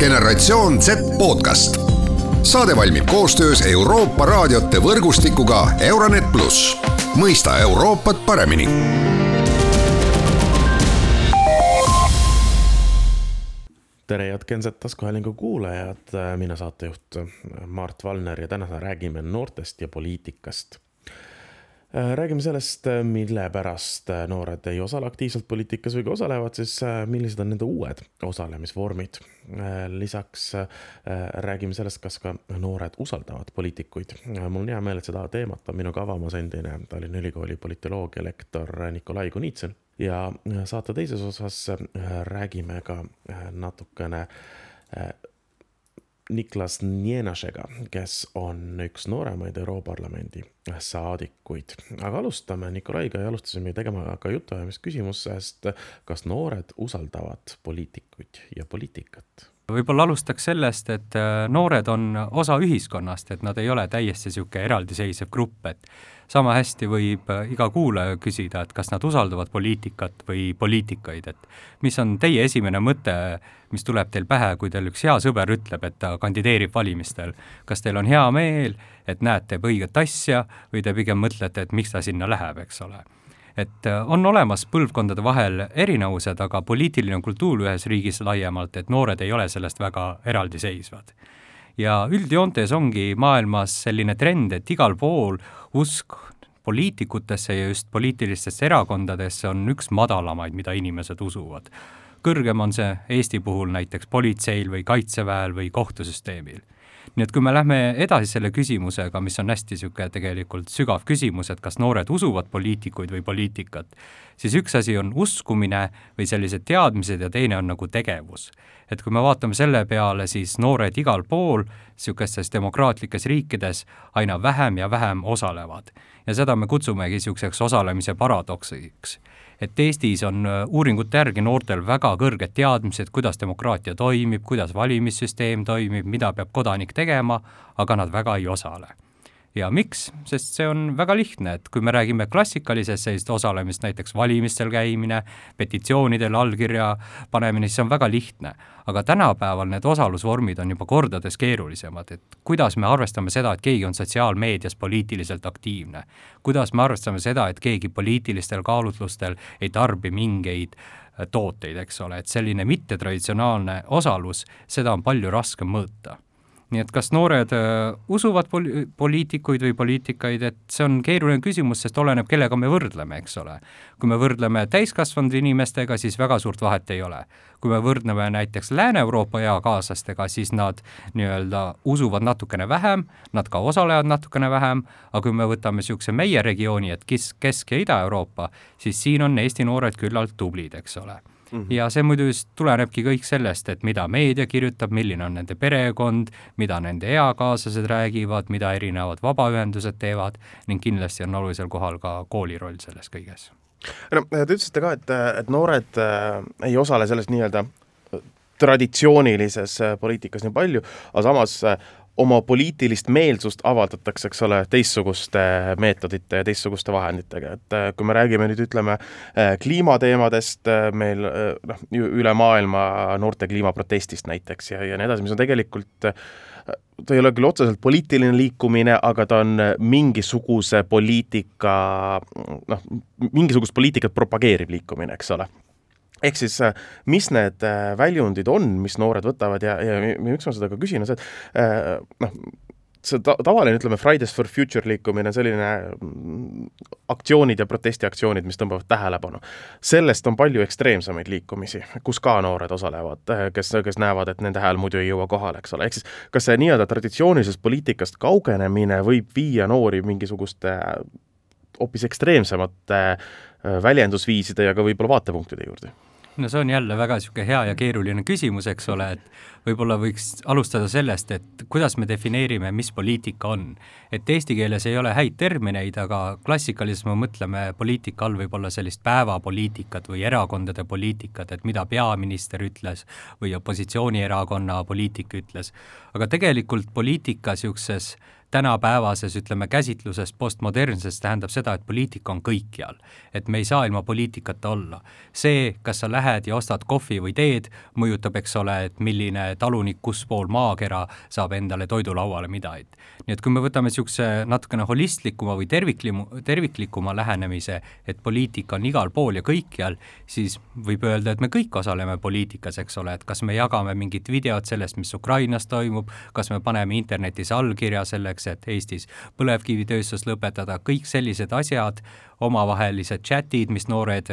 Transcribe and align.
generatsioon 0.00 0.82
Z 0.82 0.88
podcast. 1.18 1.76
saade 2.42 2.76
valmib 2.76 3.06
koostöös 3.06 3.62
Euroopa 3.66 4.26
raadiote 4.26 4.80
võrgustikuga 4.80 5.66
Euronet 5.80 6.24
pluss, 6.32 6.76
mõista 7.20 7.58
Euroopat 7.60 8.22
paremini. 8.26 8.64
Tere, 14.06 14.30
head 14.30 14.44
Genset 14.48 14.80
taskuhäälingu 14.80 15.32
kuulajad, 15.32 16.16
mina 16.36 16.56
saatejuht 16.56 17.20
Mart 17.66 18.04
Valner 18.04 18.40
ja 18.40 18.48
täna 18.48 18.66
räägime 18.78 19.22
noortest 19.22 19.80
ja 19.80 19.88
poliitikast 19.88 20.80
räägime 21.92 22.40
sellest, 22.40 22.86
äh, 22.86 23.04
mille 23.04 23.50
pärast 23.50 24.10
äh, 24.10 24.28
noored 24.28 24.66
ei 24.66 24.80
osale 24.80 25.06
aktiivselt 25.06 25.48
poliitikas 25.48 25.96
või 25.96 26.04
kui 26.06 26.12
osalevad, 26.12 26.54
siis 26.54 26.76
millised 27.10 27.40
on 27.42 27.50
nende 27.54 27.66
uued 27.66 28.02
osalemisvormid. 28.22 29.20
lisaks 29.88 30.52
räägime 31.46 31.74
sellest, 31.74 31.98
kas 31.98 32.18
ka 32.18 32.34
noored 32.58 32.94
usaldavad 32.98 33.50
poliitikuid. 33.54 34.12
mul 34.48 34.62
on 34.62 34.68
hea 34.68 34.80
meel, 34.80 34.98
et 34.98 35.04
seda 35.04 35.26
teemat 35.28 35.68
on 35.68 35.76
minuga 35.76 36.02
avamas 36.02 36.34
endine 36.34 36.80
Tallinna 36.88 37.18
Ülikooli 37.18 37.56
politoloogia 37.56 38.24
lektor 38.24 38.90
Nikolai 38.90 39.30
Kunitsin 39.30 39.74
ja 39.98 40.32
saate 40.64 40.94
teises 40.94 41.20
osas 41.20 41.66
räägime 42.24 42.80
ka 42.80 43.04
natukene 43.50 44.26
Niklas 46.30 46.80
Nienašega, 46.82 47.64
kes 47.90 48.22
on 48.38 48.80
üks 48.84 49.08
nooremaid 49.10 49.56
Europarlamendi 49.58 50.44
saadikuid. 50.78 51.74
aga 52.02 52.18
alustame 52.22 52.70
Nikolaiga 52.70 53.20
ja 53.20 53.28
alustasime 53.28 53.72
tegema 53.76 54.16
ka 54.20 54.30
jutuajamist 54.30 54.82
küsimusest, 54.84 55.70
kas 56.04 56.24
noored 56.24 56.74
usaldavad 56.76 57.56
poliitikuid 57.62 58.44
ja 58.56 58.64
poliitikat? 58.64 59.50
Võib-olla 59.74 60.06
alustaks 60.08 60.48
sellest, 60.50 60.90
et 60.90 61.16
äh, 61.18 61.44
noored 61.48 61.88
on 61.88 62.14
osa 62.30 62.58
ühiskonnast, 62.62 63.30
et 63.34 63.44
nad 63.46 63.58
ei 63.58 63.70
ole 63.70 63.86
täiesti 63.88 64.30
niisugune 64.30 64.64
eraldiseisev 64.68 65.30
grupp, 65.32 65.66
et 65.66 65.90
sama 66.30 66.54
hästi 66.54 66.88
võib 66.90 67.30
äh, 67.34 67.52
iga 67.54 67.68
kuulaja 67.74 68.18
küsida, 68.22 68.64
et 68.64 68.74
kas 68.76 68.92
nad 68.92 69.04
usaldavad 69.04 69.50
poliitikat 69.52 70.24
või 70.28 70.50
poliitikaid, 70.58 71.30
et 71.32 71.48
mis 71.82 71.98
on 72.02 72.16
teie 72.22 72.44
esimene 72.46 72.82
mõte, 72.82 73.14
mis 73.74 73.86
tuleb 73.86 74.10
teil 74.10 74.26
pähe, 74.30 74.54
kui 74.56 74.70
teil 74.70 74.90
üks 74.90 75.04
hea 75.06 75.18
sõber 75.22 75.50
ütleb, 75.56 75.84
et 75.86 75.98
ta 75.98 76.16
kandideerib 76.18 76.74
valimistel. 76.74 77.34
kas 77.64 77.82
teil 77.82 77.96
on 77.96 78.06
hea 78.06 78.26
meel, 78.30 78.76
et 79.06 79.22
näed, 79.22 79.46
teeb 79.50 79.64
õiget 79.64 79.96
asja 79.96 80.44
või 80.72 80.82
te 80.82 80.94
pigem 80.94 81.18
mõtlete, 81.18 81.66
et 81.66 81.72
miks 81.72 81.92
ta 81.92 82.02
sinna 82.02 82.30
läheb, 82.30 82.58
eks 82.66 82.82
ole 82.86 83.02
et 83.60 83.86
äh, 83.86 84.00
on 84.06 84.26
olemas 84.26 84.66
põlvkondade 84.66 85.24
vahel 85.24 85.66
erinevused, 85.70 86.40
aga 86.40 86.62
poliitiline 86.62 87.20
kultuur 87.22 87.66
ühes 87.66 87.86
riigis 87.90 88.20
laiemalt, 88.24 88.76
et 88.76 88.90
noored 88.90 89.20
ei 89.20 89.32
ole 89.32 89.48
sellest 89.48 89.80
väga 89.80 90.06
eraldiseisvad 90.24 91.14
ja 91.80 92.02
üldjoontes 92.10 92.72
ongi 92.76 93.14
maailmas 93.16 93.74
selline 93.86 94.16
trend, 94.18 94.52
et 94.52 94.70
igal 94.70 94.96
pool 95.00 95.38
usk 95.78 96.16
poliitikutesse 96.66 97.54
ja 97.56 97.68
just 97.70 97.88
poliitilistesse 97.90 98.66
erakondadesse 98.68 99.48
on 99.48 99.64
üks 99.72 99.90
madalamaid, 99.90 100.54
mida 100.54 100.76
inimesed 100.76 101.20
usuvad. 101.20 101.70
kõrgem 102.20 102.60
on 102.60 102.72
see 102.72 102.88
Eesti 103.08 103.40
puhul 103.40 103.70
näiteks 103.72 104.06
politseil 104.06 104.68
või 104.68 104.84
kaitseväel 104.84 105.54
või 105.56 105.70
kohtusüsteemil 105.70 106.60
nii 107.16 107.26
et 107.26 107.32
kui 107.34 107.42
me 107.42 107.52
lähme 107.54 107.78
edasi 107.98 108.30
selle 108.30 108.50
küsimusega, 108.54 109.20
mis 109.20 109.38
on 109.42 109.50
hästi 109.50 109.76
niisugune 109.76 110.08
tegelikult 110.14 110.70
sügav 110.70 111.04
küsimus, 111.08 111.50
et 111.50 111.60
kas 111.60 111.78
noored 111.82 112.10
usuvad 112.10 112.50
poliitikuid 112.52 113.12
või 113.14 113.24
poliitikat, 113.26 113.96
siis 114.40 114.54
üks 114.60 114.76
asi 114.78 114.96
on 114.98 115.12
uskumine 115.14 115.88
või 116.18 116.28
sellised 116.30 116.64
teadmised 116.68 117.20
ja 117.20 117.30
teine 117.30 117.58
on 117.58 117.72
nagu 117.72 117.88
tegevus. 117.88 118.50
Et 118.90 119.02
kui 119.02 119.12
me 119.12 119.22
vaatame 119.22 119.54
selle 119.54 119.84
peale, 119.86 120.26
siis 120.26 120.58
noored 120.58 120.96
igal 120.98 121.22
pool 121.28 121.64
niisugustes 121.64 122.52
demokraatlikes 122.52 123.26
riikides 123.26 123.84
aina 124.14 124.42
vähem 124.42 124.78
ja 124.78 124.90
vähem 124.90 125.24
osalevad. 125.24 125.90
ja 126.26 126.34
seda 126.34 126.56
me 126.56 126.66
kutsumegi 126.66 127.14
niisuguseks 127.14 127.62
osalemise 127.62 128.14
paradoksiks 128.14 129.18
et 129.60 129.80
Eestis 129.80 130.22
on 130.24 130.46
äh, 130.46 130.62
uuringute 130.68 131.18
järgi 131.18 131.40
noortel 131.44 131.84
väga 131.86 132.14
kõrged 132.16 132.54
teadmised, 132.56 133.10
kuidas 133.12 133.40
demokraatia 133.40 133.94
toimib, 133.94 134.42
kuidas 134.42 134.74
valimissüsteem 134.74 135.64
toimib, 135.64 136.06
mida 136.06 136.32
peab 136.32 136.48
kodanik 136.52 136.92
tegema, 136.96 137.40
aga 137.76 137.96
nad 137.96 138.12
väga 138.12 138.36
ei 138.40 138.48
osale 138.48 138.96
ja 139.54 139.70
miks, 139.70 140.08
sest 140.28 140.54
see 140.54 140.66
on 140.68 140.92
väga 140.98 141.14
lihtne, 141.18 141.54
et 141.58 141.68
kui 141.72 141.82
me 141.82 141.90
räägime 141.94 142.26
klassikalisest 142.30 143.04
sellisest 143.08 143.30
osalemist, 143.34 143.82
näiteks 143.82 144.14
valimistel 144.14 144.70
käimine, 144.70 145.22
petitsioonidel 145.56 146.34
allkirja 146.34 146.92
panemine, 147.30 147.68
siis 147.68 147.80
see 147.80 147.86
on 147.86 147.90
väga 147.90 148.10
lihtne. 148.10 148.54
aga 148.90 149.02
tänapäeval 149.06 149.68
need 149.70 149.84
osalusvormid 149.84 150.58
on 150.58 150.70
juba 150.70 150.86
kordades 150.86 151.36
keerulisemad, 151.38 152.08
et 152.10 152.38
kuidas 152.44 152.76
me 152.76 152.86
arvestame 152.86 153.30
seda, 153.30 153.52
et 153.52 153.60
keegi 153.60 153.84
on 153.84 153.94
sotsiaalmeedias 153.94 154.76
poliitiliselt 154.76 155.46
aktiivne, 155.46 156.02
kuidas 156.42 156.72
me 156.72 156.82
arvestame 156.82 157.20
seda, 157.20 157.48
et 157.48 157.60
keegi 157.60 157.88
poliitilistel 157.88 158.62
kaalutlustel 158.62 159.36
ei 159.60 159.70
tarbi 159.70 160.10
mingeid 160.10 160.74
äh, 160.74 161.26
tooteid, 161.30 161.76
eks 161.76 162.00
ole, 162.00 162.18
et 162.18 162.26
selline 162.26 162.64
mittetraditsionaalne 162.64 163.82
osalus, 163.86 164.44
seda 164.66 164.92
on 164.92 165.02
palju 165.02 165.30
raskem 165.30 165.70
mõõta 165.70 166.18
nii 166.70 166.82
et 166.84 166.90
kas 166.94 167.10
noored 167.14 167.52
äh, 167.54 167.96
usuvad 168.08 168.48
poli-, 168.50 168.84
poliitikuid 168.96 169.62
või 169.66 169.74
poliitikaid, 169.76 170.42
et 170.46 170.58
see 170.70 170.86
on 170.86 171.00
keeruline 171.06 171.42
küsimus, 171.42 171.82
sest 171.82 171.98
oleneb, 171.98 172.28
kellega 172.30 172.56
me 172.56 172.70
võrdleme, 172.70 173.18
eks 173.22 173.38
ole. 173.42 173.58
kui 174.00 174.08
me 174.08 174.16
võrdleme 174.20 174.64
täiskasvanud 174.70 175.34
inimestega, 175.34 175.98
siis 176.00 176.18
väga 176.18 176.38
suurt 176.38 176.62
vahet 176.62 176.90
ei 176.90 177.02
ole. 177.02 177.24
kui 177.60 177.70
me 177.70 177.76
võrdleme 177.84 178.30
näiteks 178.32 178.70
Lääne-Euroopa 178.72 179.40
eakaaslastega, 179.40 180.28
siis 180.28 180.52
nad 180.52 180.78
nii-öelda 181.14 181.74
usuvad 181.84 182.24
natukene 182.24 182.68
vähem, 182.68 183.04
nad 183.32 183.48
ka 183.48 183.58
osalevad 183.58 184.06
natukene 184.08 184.48
vähem, 184.50 184.84
aga 185.12 185.22
kui 185.22 185.32
me 185.36 185.44
võtame 185.44 185.82
niisuguse 185.82 186.12
meie 186.12 186.42
regiooni, 186.42 186.90
et 186.90 187.04
kes, 187.04 187.34
Kesk- 187.40 187.74
ja 187.74 187.82
Ida-Euroopa, 187.82 188.48
siis 188.78 189.02
siin 189.02 189.22
on 189.22 189.38
Eesti 189.38 189.64
noored 189.64 190.00
küllalt 190.00 190.32
tublid, 190.36 190.74
eks 190.74 190.96
ole 191.02 191.20
Mm 191.52 191.62
-hmm. 191.62 191.74
ja 191.74 191.90
see 191.90 192.02
muidu 192.02 192.26
just 192.26 192.48
tulenebki 192.56 193.02
kõik 193.02 193.24
sellest, 193.24 193.68
et 193.68 193.82
mida 193.82 194.08
meedia 194.08 194.46
kirjutab, 194.46 194.90
milline 194.90 195.24
on 195.24 195.34
nende 195.34 195.54
perekond, 195.54 196.28
mida 196.56 196.80
nende 196.80 197.06
eakaaslased 197.06 197.86
räägivad, 197.86 198.44
mida 198.48 198.72
erinevad 198.72 199.18
vabaühendused 199.22 199.98
teevad 199.98 200.38
ning 200.66 200.82
kindlasti 200.82 201.24
on 201.24 201.34
olulisel 201.34 201.68
kohal 201.68 201.98
ka 201.98 202.24
kooli 202.28 202.58
roll 202.58 202.76
selles 202.80 203.10
kõiges. 203.10 203.50
no 204.12 204.22
te 204.30 204.42
ütlesite 204.44 204.80
ka, 204.80 204.92
et, 204.92 205.10
et 205.38 205.50
noored 205.50 205.98
äh, 205.98 206.44
ei 206.62 206.76
osale 206.76 207.06
selles 207.06 207.28
nii-öelda 207.28 207.64
traditsioonilises 208.60 209.80
äh, 209.80 209.98
poliitikas 210.00 210.44
nii 210.44 210.52
palju, 210.54 210.82
aga 211.12 211.22
samas 211.22 211.56
äh, 211.64 211.78
oma 212.20 212.40
poliitilist 212.46 213.08
meelsust 213.12 213.62
avaldatakse, 213.64 214.28
eks 214.30 214.42
ole, 214.46 214.60
teistsuguste 214.70 215.42
meetodite 215.80 216.42
ja 216.42 216.46
teistsuguste 216.46 216.92
vahenditega, 216.92 217.54
et 217.56 217.76
äh, 217.76 217.88
kui 217.96 218.08
me 218.08 218.16
räägime 218.16 218.50
nüüd 218.50 218.60
ütleme 218.66 218.96
äh, 218.98 219.54
kliimateemadest, 219.62 220.62
äh, 220.68 220.90
meil 220.92 221.24
noh, 221.24 221.82
üle 221.96 222.34
maailma 222.36 222.84
noorte 223.22 223.48
kliimaprotestist 223.50 224.30
näiteks 224.30 224.74
ja, 224.74 224.84
ja 224.92 225.00
nii 225.00 225.08
edasi, 225.08 225.24
mis 225.24 225.34
on 225.34 225.40
tegelikult 225.40 226.10
ta 227.00 227.16
ei 227.16 227.22
ole 227.22 227.32
küll 227.32 227.48
otseselt 227.48 227.80
poliitiline 227.82 228.36
liikumine, 228.36 228.98
aga 229.02 229.24
ta 229.26 229.40
on 229.44 229.56
mingisuguse 229.80 230.82
poliitika 230.88 231.72
noh, 232.68 232.84
mingisugust 233.32 233.74
poliitikat 233.74 234.14
propageeriv 234.14 234.70
liikumine, 234.76 235.16
eks 235.16 235.32
ole 235.38 235.48
ehk 236.22 236.40
siis 236.40 236.60
äh, 236.64 236.74
mis 237.10 237.30
need 237.34 237.64
äh, 237.66 237.92
väljundid 237.98 238.48
on, 238.48 238.74
mis 238.82 238.98
noored 239.00 239.26
võtavad 239.26 239.64
ja, 239.64 239.78
ja 239.84 240.00
miks 240.20 240.48
ma 240.48 240.56
seda 240.56 240.70
ka 240.70 240.80
küsin, 240.80 241.04
on 241.04 241.10
see, 241.10 241.16
et 241.54 241.62
äh, 241.64 241.96
noh, 242.24 242.34
see 243.04 243.20
ta-, 243.24 243.36
tavaline, 243.44 243.78
ütleme, 243.78 243.96
Fridays 244.00 244.34
for 244.36 244.48
Future 244.48 244.84
liikumine, 244.88 245.32
selline 245.32 245.68
mm, 245.96 246.66
aktsioonid 247.12 247.62
ja 247.62 247.66
protestiaktsioonid, 247.68 248.44
mis 248.44 248.60
tõmbavad 248.60 248.84
tähelepanu. 248.90 249.40
sellest 249.80 250.26
on 250.28 250.36
palju 250.36 250.64
ekstreemsemaid 250.64 251.30
liikumisi, 251.32 251.82
kus 252.04 252.20
ka 252.20 252.36
noored 252.44 252.72
osalevad, 252.76 253.24
kes, 253.56 253.72
kes 253.84 253.98
näevad, 254.02 254.28
et 254.32 254.44
nende 254.44 254.60
hääl 254.60 254.80
muidu 254.80 255.00
ei 255.00 255.08
jõua 255.08 255.26
kohale, 255.30 255.64
eks 255.64 255.74
ole, 255.76 255.88
ehk 255.88 255.98
siis 255.98 256.06
kas 256.30 256.50
see 256.50 256.60
nii-öelda 256.60 256.86
traditsioonilisest 256.90 257.62
poliitikast 257.62 258.20
kaugenemine 258.20 259.00
võib 259.06 259.32
viia 259.36 259.68
noori 259.70 260.02
mingisuguste 260.04 260.76
hoopis 261.80 262.04
ekstreemsemate 262.04 263.00
väljendusviiside 263.82 264.68
ja 264.68 264.76
ka 264.76 264.84
võib-olla 264.84 265.16
vaatepunktide 265.16 265.64
juurde? 265.68 265.92
No 266.36 266.48
see 266.48 266.60
on 266.60 266.70
jälle 266.70 266.96
väga 266.96 267.16
niisugune 267.18 267.46
hea 267.46 267.64
ja 267.64 267.74
keeruline 267.74 268.22
küsimus, 268.22 268.66
eks 268.70 268.88
ole, 268.88 269.06
et 269.16 269.66
võib-olla 269.66 269.96
võiks 270.00 270.40
alustada 270.48 270.88
sellest, 270.88 271.30
et 271.34 271.64
kuidas 271.68 271.96
me 271.98 272.08
defineerime, 272.08 272.70
mis 272.72 272.92
poliitika 272.92 273.48
on. 273.48 273.74
et 274.12 274.30
eesti 274.30 274.54
keeles 274.56 274.86
ei 274.86 274.96
ole 274.98 275.12
häid 275.14 275.36
termineid, 275.36 275.98
aga 275.98 276.38
klassikalises 276.44 277.04
me 277.04 277.14
mõtleme 277.24 277.72
poliitika 277.78 278.24
all 278.26 278.38
võib-olla 278.38 278.70
sellist 278.70 279.02
päevapoliitikat 279.02 280.08
või 280.08 280.24
erakondade 280.26 280.84
poliitikat, 280.84 281.52
et 281.52 281.64
mida 281.64 281.86
peaminister 281.86 282.62
ütles 282.62 283.06
või 283.42 283.54
opositsioonierakonna 283.56 284.84
poliitik 284.84 285.34
ütles. 285.34 285.72
aga 286.14 286.26
tegelikult 286.26 286.94
poliitika 286.94 287.52
niisuguses 287.52 288.16
tänapäevases, 288.50 289.36
ütleme, 289.36 289.68
käsitluses 289.68 290.32
postmodernses 290.32 291.20
tähendab 291.20 291.50
seda, 291.50 291.74
et 291.74 291.86
poliitika 291.86 292.32
on 292.32 292.42
kõikjal. 292.42 292.94
et 293.34 293.48
me 293.48 293.58
ei 293.58 293.64
saa 293.64 293.84
ilma 293.84 294.02
poliitikata 294.02 294.68
olla. 294.68 295.00
see, 295.32 295.76
kas 295.82 296.00
sa 296.00 296.12
lähed 296.12 296.46
ja 296.46 296.56
ostad 296.56 296.80
kohvi 296.86 297.20
või 297.20 297.32
teed, 297.32 297.70
mõjutab, 297.96 298.36
eks 298.36 298.56
ole, 298.56 298.84
et 298.84 299.00
milline 299.00 299.56
talunik 299.58 299.98
kuspool 300.02 300.46
maakera 300.46 301.06
saab 301.28 301.52
endale 301.52 301.86
toidulauale 301.86 302.48
midagi. 302.48 302.86
nii 303.26 303.32
et 303.32 303.40
kui 303.40 303.52
me 303.52 303.60
võtame 303.60 303.86
niisuguse 303.90 304.44
natukene 304.46 304.82
holistlikuma 304.82 305.54
või 305.54 305.66
terviklimu, 305.66 306.26
terviklikuma 306.44 307.16
lähenemise, 307.16 307.80
et 308.06 308.22
poliitika 308.22 308.76
on 308.76 308.86
igal 308.86 309.10
pool 309.10 309.36
ja 309.36 309.42
kõikjal, 309.42 309.96
siis 310.26 310.58
võib 310.86 311.04
öelda, 311.04 311.30
et 311.30 311.40
me 311.40 311.48
kõik 311.48 311.76
osaleme 311.76 312.18
poliitikas, 312.18 312.78
eks 312.78 312.98
ole, 312.98 313.14
et 313.14 313.24
kas 313.24 313.42
me 313.42 313.54
jagame 313.54 313.94
mingit 313.94 314.28
videot 314.28 314.66
sellest, 314.66 314.96
mis 314.96 315.14
Ukrainas 315.14 315.66
toimub, 315.66 316.10
kas 316.32 316.50
me 316.50 316.60
paneme 316.60 316.96
internetis 316.96 317.52
allkirja 317.52 318.04
selleks, 318.04 318.39
selleks, 318.40 318.46
et 318.46 318.68
Eestis 318.74 319.08
põlevkivitööstus 319.38 320.26
lõpetada, 320.26 320.78
kõik 320.78 321.06
sellised 321.06 321.52
asjad, 321.52 322.00
omavahelised 322.40 323.22
chatid, 323.22 323.70
mis 323.70 323.88
noored 323.88 324.30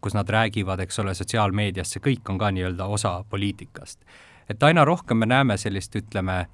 kus 0.00 0.14
nad 0.16 0.28
räägivad, 0.28 0.80
eks 0.80 0.98
ole, 1.02 1.12
sotsiaalmeedias, 1.14 1.90
see 1.92 2.00
kõik 2.00 2.30
on 2.32 2.38
ka 2.40 2.48
nii-öelda 2.50 2.86
osa 2.88 3.24
poliitikast. 3.28 4.00
et 4.48 4.62
aina 4.62 4.84
rohkem 4.84 5.16
me 5.16 5.26
näeme 5.26 5.56
sellist, 5.56 5.96
ütleme, 5.96 6.46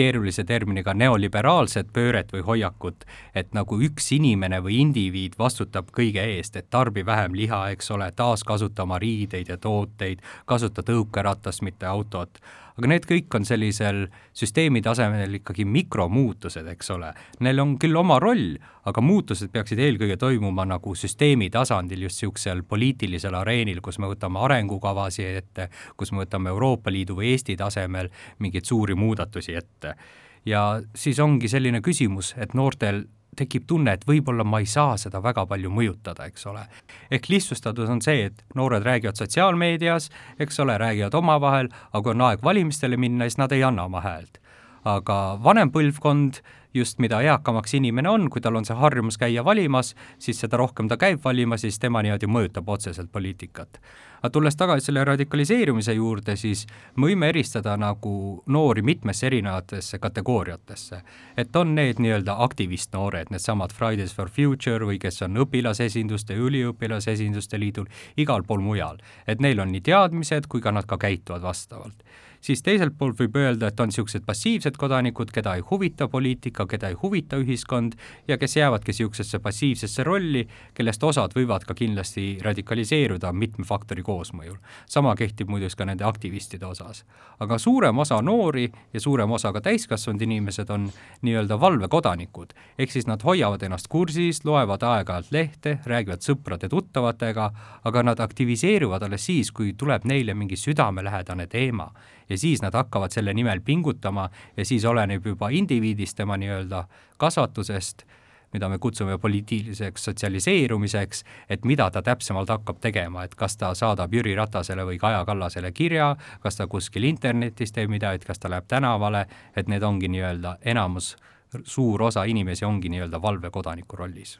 keerulise 0.00 0.44
terminiga 0.48 0.94
neoliberaalset 0.96 1.90
pööret 1.92 2.32
või 2.32 2.44
hoiakut, 2.46 3.04
et 3.36 3.52
nagu 3.56 3.80
üks 3.84 4.10
inimene 4.16 4.62
või 4.64 4.80
indiviid 4.84 5.36
vastutab 5.38 5.92
kõige 5.96 6.24
eest, 6.36 6.56
et 6.56 6.70
tarbi 6.72 7.04
vähem 7.06 7.36
liha, 7.36 7.66
eks 7.74 7.92
ole, 7.96 8.08
taaskasuta 8.16 8.88
oma 8.88 9.00
riideid 9.02 9.52
ja 9.52 9.60
tooteid, 9.60 10.24
kasuta 10.48 10.84
tõukeratast, 10.86 11.64
mitte 11.66 11.88
autot 11.90 12.40
aga 12.80 12.88
need 12.94 13.04
kõik 13.04 13.34
on 13.36 13.44
sellisel 13.44 14.06
süsteemi 14.36 14.80
tasemel 14.84 15.36
ikkagi 15.40 15.66
mikromuutused, 15.68 16.64
eks 16.72 16.88
ole. 16.94 17.10
Neil 17.44 17.60
on 17.60 17.74
küll 17.80 17.96
oma 18.00 18.16
roll, 18.22 18.54
aga 18.88 19.02
muutused 19.04 19.52
peaksid 19.52 19.82
eelkõige 19.84 20.16
toimuma 20.20 20.64
nagu 20.68 20.94
süsteemi 20.96 21.50
tasandil, 21.52 22.06
just 22.06 22.20
niisugusel 22.20 22.62
poliitilisel 22.68 23.36
areenil, 23.36 23.82
kus 23.84 24.00
me 24.00 24.08
võtame 24.08 24.40
arengukavasid 24.46 25.36
ette, 25.42 25.68
kus 26.00 26.12
me 26.12 26.24
võtame 26.24 26.52
Euroopa 26.54 26.92
Liidu 26.92 27.18
või 27.20 27.34
Eesti 27.34 27.58
tasemel 27.60 28.08
mingeid 28.40 28.68
suuri 28.68 28.96
muudatusi 28.96 29.56
ette. 29.60 29.89
Ja 30.46 30.82
siis 30.94 31.20
ongi 31.20 31.48
selline 31.48 31.80
küsimus, 31.84 32.34
et 32.38 32.54
noortel 32.54 33.04
tekib 33.36 33.66
tunne, 33.70 33.94
et 33.94 34.04
võib-olla 34.08 34.44
ma 34.44 34.60
ei 34.60 34.68
saa 34.68 34.96
seda 35.00 35.20
väga 35.22 35.44
palju 35.48 35.70
mõjutada, 35.72 36.26
eks 36.28 36.46
ole. 36.50 36.64
ehk 37.10 37.28
lihtsustatud 37.30 37.88
on 37.88 38.02
see, 38.02 38.26
et 38.30 38.44
noored 38.58 38.84
räägivad 38.86 39.20
sotsiaalmeedias, 39.20 40.10
eks 40.38 40.60
ole, 40.60 40.78
räägivad 40.78 41.14
omavahel, 41.14 41.70
aga 41.92 42.02
kui 42.02 42.14
on 42.14 42.26
aeg 42.26 42.42
valimistele 42.44 42.96
minna, 42.96 43.28
siis 43.28 43.38
nad 43.38 43.52
ei 43.52 43.62
anna 43.64 43.84
oma 43.84 44.02
häält. 44.04 44.40
aga 44.84 45.38
vanem 45.44 45.70
põlvkond 45.70 46.40
just 46.74 46.98
mida 46.98 47.20
eakamaks 47.22 47.74
inimene 47.74 48.08
on, 48.08 48.28
kui 48.30 48.42
tal 48.42 48.56
on 48.56 48.66
see 48.66 48.76
harjumus 48.76 49.18
käia 49.18 49.44
valimas, 49.44 49.94
siis 50.18 50.40
seda 50.44 50.60
rohkem 50.60 50.88
ta 50.88 50.98
käib 51.00 51.24
valimas 51.24 51.64
ja 51.64 51.70
siis 51.70 51.80
tema 51.82 52.02
niimoodi 52.02 52.30
mõjutab 52.30 52.68
otseselt 52.70 53.12
poliitikat. 53.12 53.80
aga 54.20 54.30
tulles 54.30 54.56
tagasi 54.56 54.84
selle 54.86 55.04
radikaliseerumise 55.04 55.94
juurde, 55.96 56.36
siis 56.36 56.66
me 56.96 57.06
võime 57.08 57.30
eristada 57.32 57.76
nagu 57.80 58.42
noori 58.46 58.82
mitmesse 58.82 59.26
erinevatesse 59.26 59.98
kategooriatesse. 59.98 61.02
et 61.36 61.56
on 61.56 61.74
need 61.74 61.98
nii-öelda 61.98 62.36
aktivistnoored, 62.44 63.30
needsamad 63.30 63.72
Fridays 63.72 64.14
for 64.14 64.28
Future 64.28 64.86
või 64.86 64.98
kes 64.98 65.22
on 65.22 65.36
õpilasesinduste, 65.36 66.34
üliõpilasesinduste 66.34 67.58
liidul, 67.58 67.86
igal 68.16 68.42
pool 68.42 68.60
mujal. 68.60 68.98
et 69.26 69.40
neil 69.40 69.60
on 69.60 69.72
nii 69.72 69.80
teadmised 69.80 70.46
kui 70.46 70.60
ka 70.60 70.70
nad 70.70 70.86
ka 70.86 70.98
käituvad 70.98 71.42
vastavalt 71.42 72.04
siis 72.40 72.62
teiselt 72.64 72.96
poolt 72.98 73.18
võib 73.20 73.36
öelda, 73.40 73.70
et 73.70 73.80
on 73.80 73.90
niisugused 73.90 74.24
passiivsed 74.26 74.78
kodanikud, 74.80 75.32
keda 75.34 75.56
ei 75.58 75.64
huvita 75.70 76.08
poliitika, 76.08 76.59
keda 76.66 76.88
ei 76.88 76.96
huvita 77.02 77.36
ühiskond 77.40 77.96
ja 78.28 78.38
kes 78.38 78.56
jäävadki 78.56 78.90
niisugusesse 78.90 79.38
passiivsesse 79.38 80.04
rolli, 80.04 80.46
kellest 80.74 81.02
osad 81.04 81.34
võivad 81.36 81.64
ka 81.66 81.74
kindlasti 81.74 82.38
radikaliseeruda 82.42 83.32
mitme 83.32 83.64
faktori 83.64 84.02
koosmõjul. 84.02 84.56
sama 84.86 85.14
kehtib 85.16 85.48
muideks 85.48 85.76
ka 85.76 85.84
nende 85.84 86.04
aktivistide 86.04 86.66
osas. 86.66 87.04
aga 87.40 87.58
suurem 87.58 87.98
osa 87.98 88.22
noori 88.22 88.72
ja 88.92 89.00
suurem 89.00 89.30
osa 89.30 89.52
ka 89.52 89.60
täiskasvanud 89.60 90.22
inimesed 90.22 90.70
on 90.70 90.90
nii-öelda 91.22 91.60
valvekodanikud, 91.60 92.52
ehk 92.78 92.90
siis 92.90 93.06
nad 93.06 93.22
hoiavad 93.22 93.62
ennast 93.62 93.88
kursis, 93.88 94.44
loevad 94.44 94.82
aeg-ajalt 94.82 95.30
lehte, 95.30 95.78
räägivad 95.86 96.20
sõprade-tuttavatega, 96.20 97.50
aga 97.84 98.02
nad 98.02 98.20
aktiviseeruvad 98.20 99.02
alles 99.02 99.26
siis, 99.26 99.52
kui 99.52 99.72
tuleb 99.72 100.04
neile 100.04 100.34
mingi 100.34 100.56
südamelähedane 100.56 101.46
teema 101.46 101.92
ja 102.30 102.38
siis 102.38 102.62
nad 102.62 102.74
hakkavad 102.74 103.10
selle 103.10 103.34
nimel 103.34 103.60
pingutama 103.60 104.28
ja 104.56 104.64
siis 104.64 104.84
oleneb 104.84 105.26
juba 105.26 105.48
indiviidist, 105.50 106.16
tema 106.16 106.36
nii-öelda 106.36 106.49
kasvatusest, 107.18 108.04
mida 108.52 108.68
me 108.68 108.78
kutsume 108.78 109.18
poliitiliseks 109.18 110.04
sotsialiseerumiseks, 110.04 111.24
et 111.48 111.64
mida 111.64 111.90
ta 111.90 112.02
täpsemalt 112.02 112.50
hakkab 112.50 112.80
tegema, 112.80 113.24
et 113.24 113.34
kas 113.34 113.56
ta 113.56 113.74
saadab 113.74 114.14
Jüri 114.14 114.34
Ratasele 114.34 114.86
või 114.86 114.98
Kaja 114.98 115.24
Kallasele 115.24 115.72
kirja, 115.72 116.16
kas 116.40 116.58
ta 116.58 116.66
kuskil 116.66 117.04
internetis 117.04 117.72
teeb 117.72 117.90
midagi, 117.90 118.26
kas 118.26 118.38
ta 118.38 118.50
läheb 118.50 118.66
tänavale, 118.68 119.26
et 119.56 119.68
need 119.68 119.82
ongi 119.82 120.10
nii-öelda 120.10 120.56
enamus, 120.62 121.16
suur 121.64 122.02
osa 122.02 122.24
inimesi 122.24 122.64
ongi 122.64 122.88
nii-öelda 122.88 123.22
valvekodaniku 123.22 123.96
rollis 123.96 124.38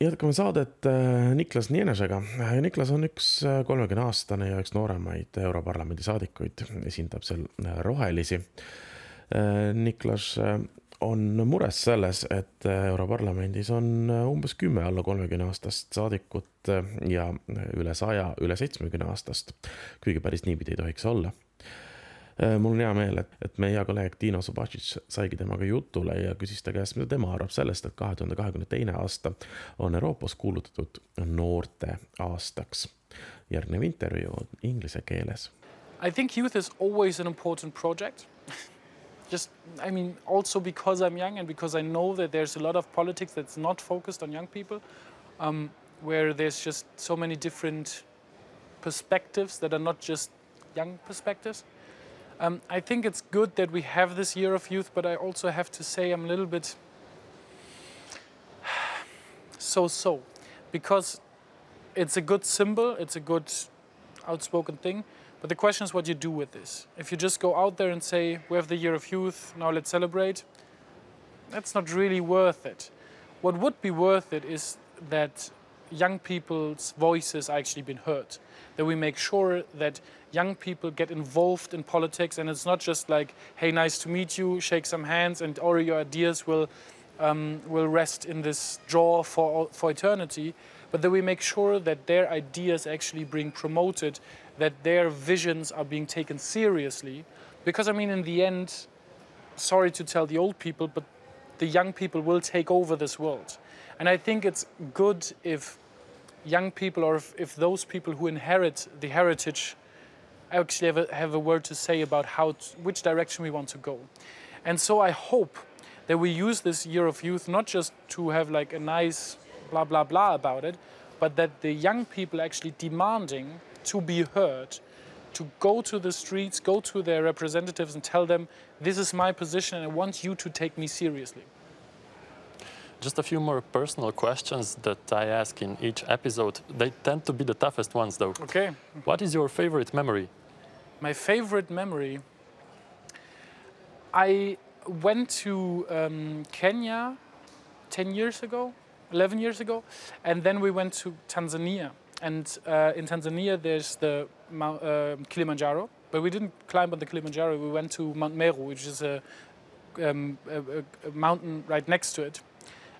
jätkame 0.00 0.32
saadet 0.32 0.86
äh, 0.86 1.34
Niklas 1.34 1.70
Nienesega. 1.70 2.20
Niklas 2.60 2.90
on 2.94 3.06
üks 3.08 3.28
äh, 3.46 3.62
kolmekümne 3.66 4.06
aastane 4.06 4.50
ja 4.50 4.60
üks 4.60 4.74
nooremaid 4.76 5.38
Europarlamendi 5.40 6.04
saadikuid, 6.04 6.66
esindab 6.86 7.24
seal 7.26 7.46
äh, 7.64 7.78
rohelisi. 7.86 8.42
Niklas 9.74 10.36
on 11.02 11.22
mures 11.50 11.80
selles, 11.82 12.20
et 12.30 12.62
Europarlamendis 12.70 13.72
on 13.74 14.06
umbes 14.14 14.54
kümme 14.54 14.84
alla 14.86 15.02
kolmekümne 15.02 15.48
aastast 15.50 15.98
saadikut 15.98 16.70
ja 17.10 17.24
üle 17.74 17.96
saja, 17.98 18.28
üle 18.38 18.54
seitsmekümne 18.54 19.10
aastast, 19.10 19.50
kuigi 20.04 20.22
päris 20.22 20.46
niipidi 20.46 20.76
ei 20.76 20.78
tohiks 20.84 21.08
olla 21.10 21.34
Äh, 21.34 21.45
mul 22.58 22.72
on 22.72 22.80
hea 22.80 22.94
meel, 22.94 23.18
et, 23.18 23.36
et 23.44 23.58
meie 23.58 23.72
hea 23.72 23.84
kolleeg 23.88 24.16
Dino 24.20 24.42
Subasic 24.42 24.98
saigi 25.08 25.36
temaga 25.40 25.64
jutule 25.64 26.18
ja 26.20 26.34
küsis 26.36 26.62
ta 26.62 26.72
käest, 26.72 26.96
mida 26.96 27.08
tema 27.14 27.32
arvab 27.32 27.50
sellest, 27.54 27.86
et 27.88 27.96
kahe 27.96 28.16
tuhande 28.16 28.36
kahekümne 28.36 28.68
teine 28.68 28.92
aasta 29.00 29.32
on 29.78 29.94
Euroopas 29.94 30.34
kuulutatud 30.34 31.00
noorte 31.24 31.98
aastaks. 32.18 32.88
järgnev 33.50 33.82
intervjuu 33.82 34.32
on 34.32 34.48
inglise 34.62 35.02
keeles. 35.06 35.50
I 36.02 36.10
think 36.10 36.36
youth 36.36 36.56
is 36.56 36.70
always 36.80 37.20
an 37.20 37.26
important 37.26 37.74
project. 37.74 38.26
Just, 39.30 39.50
I 39.82 39.90
mean, 39.90 40.16
also 40.26 40.60
because 40.60 41.02
I'm 41.02 41.16
young 41.16 41.38
and 41.38 41.48
because 41.48 41.78
I 41.78 41.82
know 41.82 42.14
that 42.14 42.32
there's 42.32 42.56
a 42.56 42.60
lot 42.60 42.76
of 42.76 42.92
politics 42.92 43.32
that's 43.32 43.56
not 43.56 43.80
focused 43.80 44.22
on 44.22 44.32
young 44.32 44.46
people, 44.46 44.80
um, 45.40 45.70
where 46.02 46.32
there's 46.32 46.60
just 46.60 46.86
so 46.96 47.16
many 47.16 47.34
different 47.34 48.04
perspectives 48.82 49.58
that 49.58 49.72
are 49.72 49.82
not 49.82 49.98
just 50.00 50.30
young 50.76 50.98
perspectives. 51.06 51.64
Um, 52.38 52.60
I 52.68 52.80
think 52.80 53.06
it's 53.06 53.22
good 53.30 53.56
that 53.56 53.70
we 53.70 53.80
have 53.80 54.14
this 54.14 54.36
year 54.36 54.54
of 54.54 54.70
youth, 54.70 54.90
but 54.92 55.06
I 55.06 55.16
also 55.16 55.48
have 55.48 55.70
to 55.72 55.82
say 55.82 56.10
I'm 56.10 56.26
a 56.26 56.28
little 56.28 56.44
bit 56.44 56.74
so 59.58 59.88
so 59.88 60.22
because 60.70 61.18
it's 61.94 62.18
a 62.18 62.20
good 62.20 62.44
symbol, 62.44 62.90
it's 62.96 63.16
a 63.16 63.20
good 63.20 63.50
outspoken 64.28 64.76
thing. 64.76 65.04
But 65.40 65.48
the 65.48 65.54
question 65.54 65.84
is 65.84 65.94
what 65.94 66.08
you 66.08 66.14
do 66.14 66.30
with 66.30 66.52
this. 66.52 66.86
If 66.98 67.10
you 67.10 67.16
just 67.16 67.40
go 67.40 67.56
out 67.56 67.78
there 67.78 67.90
and 67.90 68.02
say, 68.02 68.40
we 68.50 68.56
have 68.56 68.68
the 68.68 68.76
year 68.76 68.94
of 68.94 69.10
youth, 69.10 69.54
now 69.56 69.70
let's 69.70 69.88
celebrate, 69.88 70.44
that's 71.50 71.74
not 71.74 71.92
really 71.92 72.20
worth 72.20 72.66
it. 72.66 72.90
What 73.40 73.58
would 73.58 73.80
be 73.80 73.90
worth 73.90 74.32
it 74.32 74.44
is 74.44 74.76
that 75.08 75.50
young 75.90 76.18
people's 76.18 76.94
voices 76.98 77.48
are 77.48 77.58
actually 77.58 77.82
being 77.82 77.98
heard. 77.98 78.38
That 78.76 78.84
we 78.84 78.94
make 78.94 79.16
sure 79.16 79.62
that 79.74 80.00
young 80.32 80.54
people 80.54 80.90
get 80.90 81.10
involved 81.10 81.72
in 81.72 81.82
politics 81.82 82.38
and 82.38 82.50
it's 82.50 82.66
not 82.66 82.80
just 82.80 83.08
like, 83.08 83.34
hey, 83.56 83.70
nice 83.70 83.98
to 84.00 84.08
meet 84.08 84.36
you, 84.38 84.60
shake 84.60 84.86
some 84.86 85.04
hands, 85.04 85.40
and 85.40 85.58
all 85.58 85.80
your 85.80 85.98
ideas 85.98 86.46
will, 86.46 86.68
um, 87.18 87.60
will 87.66 87.88
rest 87.88 88.24
in 88.24 88.42
this 88.42 88.78
drawer 88.86 89.24
for, 89.24 89.68
for 89.72 89.90
eternity, 89.90 90.54
but 90.90 91.02
that 91.02 91.10
we 91.10 91.20
make 91.20 91.40
sure 91.40 91.78
that 91.78 92.06
their 92.06 92.30
ideas 92.30 92.86
actually 92.86 93.24
being 93.24 93.50
promoted, 93.50 94.20
that 94.58 94.72
their 94.82 95.08
visions 95.08 95.72
are 95.72 95.84
being 95.84 96.06
taken 96.06 96.38
seriously. 96.38 97.24
Because, 97.64 97.88
I 97.88 97.92
mean, 97.92 98.10
in 98.10 98.22
the 98.22 98.44
end, 98.44 98.86
sorry 99.56 99.90
to 99.92 100.04
tell 100.04 100.26
the 100.26 100.38
old 100.38 100.58
people, 100.58 100.88
but 100.88 101.04
the 101.58 101.66
young 101.66 101.92
people 101.92 102.20
will 102.20 102.40
take 102.40 102.70
over 102.70 102.96
this 102.96 103.18
world. 103.18 103.58
And 103.98 104.08
I 104.08 104.16
think 104.16 104.44
it's 104.44 104.66
good 104.94 105.32
if 105.42 105.78
young 106.44 106.70
people 106.70 107.02
or 107.02 107.16
if, 107.16 107.34
if 107.38 107.56
those 107.56 107.84
people 107.84 108.14
who 108.14 108.26
inherit 108.26 108.88
the 109.00 109.08
heritage 109.08 109.76
actually 110.52 110.86
have 110.86 110.96
a, 110.98 111.14
have 111.14 111.34
a 111.34 111.38
word 111.38 111.64
to 111.64 111.74
say 111.74 112.02
about 112.02 112.26
how 112.26 112.52
which 112.82 113.02
direction 113.02 113.42
we 113.42 113.50
want 113.50 113.68
to 113.68 113.78
go. 113.78 113.98
And 114.64 114.80
so 114.80 115.00
I 115.00 115.10
hope 115.10 115.58
that 116.06 116.18
we 116.18 116.30
use 116.30 116.60
this 116.60 116.86
year 116.86 117.06
of 117.06 117.24
youth 117.24 117.48
not 117.48 117.66
just 117.66 117.92
to 118.10 118.30
have 118.30 118.50
like 118.50 118.72
a 118.72 118.78
nice 118.78 119.38
blah 119.70 119.84
blah 119.84 120.04
blah 120.04 120.34
about 120.34 120.64
it, 120.64 120.76
but 121.18 121.36
that 121.36 121.62
the 121.62 121.72
young 121.72 122.04
people 122.04 122.40
actually 122.40 122.74
demanding 122.78 123.60
to 123.84 124.00
be 124.00 124.22
heard, 124.22 124.78
to 125.32 125.50
go 125.58 125.82
to 125.82 125.98
the 125.98 126.12
streets, 126.12 126.60
go 126.60 126.80
to 126.80 127.02
their 127.02 127.22
representatives 127.22 127.94
and 127.94 128.04
tell 128.04 128.26
them, 128.26 128.48
this 128.80 128.98
is 128.98 129.14
my 129.14 129.32
position 129.32 129.78
and 129.78 129.84
I 129.84 129.94
want 129.94 130.22
you 130.22 130.34
to 130.34 130.50
take 130.50 130.76
me 130.78 130.86
seriously. 130.86 131.42
Just 133.00 133.18
a 133.18 133.22
few 133.22 133.40
more 133.40 133.60
personal 133.60 134.10
questions 134.12 134.76
that 134.82 135.12
I 135.12 135.26
ask 135.26 135.60
in 135.62 135.76
each 135.80 136.02
episode. 136.08 136.60
They 136.78 136.90
tend 137.04 137.24
to 137.26 137.32
be 137.32 137.44
the 137.44 137.54
toughest 137.54 137.94
ones, 137.94 138.16
though. 138.16 138.32
Okay. 138.42 138.70
What 139.04 139.20
is 139.22 139.34
your 139.34 139.48
favorite 139.48 139.92
memory? 139.94 140.28
My 141.00 141.12
favorite 141.12 141.70
memory. 141.70 142.20
I 144.14 144.56
went 145.02 145.28
to 145.44 145.86
um, 145.90 146.44
Kenya 146.52 147.16
10 147.90 148.14
years 148.14 148.42
ago, 148.42 148.72
11 149.12 149.38
years 149.38 149.60
ago, 149.60 149.82
and 150.24 150.42
then 150.42 150.60
we 150.60 150.70
went 150.70 150.92
to 150.94 151.14
Tanzania. 151.28 151.90
And 152.22 152.46
uh, 152.66 152.92
in 152.96 153.04
Tanzania, 153.06 153.60
there's 153.60 153.96
the 153.96 154.26
Mount, 154.50 154.82
uh, 154.82 155.16
Kilimanjaro, 155.28 155.90
but 156.10 156.22
we 156.22 156.30
didn't 156.30 156.52
climb 156.66 156.92
on 156.94 156.98
the 156.98 157.04
Kilimanjaro. 157.06 157.58
We 157.58 157.70
went 157.70 157.92
to 157.92 158.14
Mount 158.14 158.34
Meru, 158.34 158.62
which 158.64 158.86
is 158.86 159.02
a, 159.02 159.22
um, 160.02 160.38
a, 160.48 160.60
a- 160.60 161.08
a 161.08 161.10
mountain 161.12 161.62
right 161.68 161.86
next 161.86 162.14
to 162.14 162.22
it. 162.22 162.40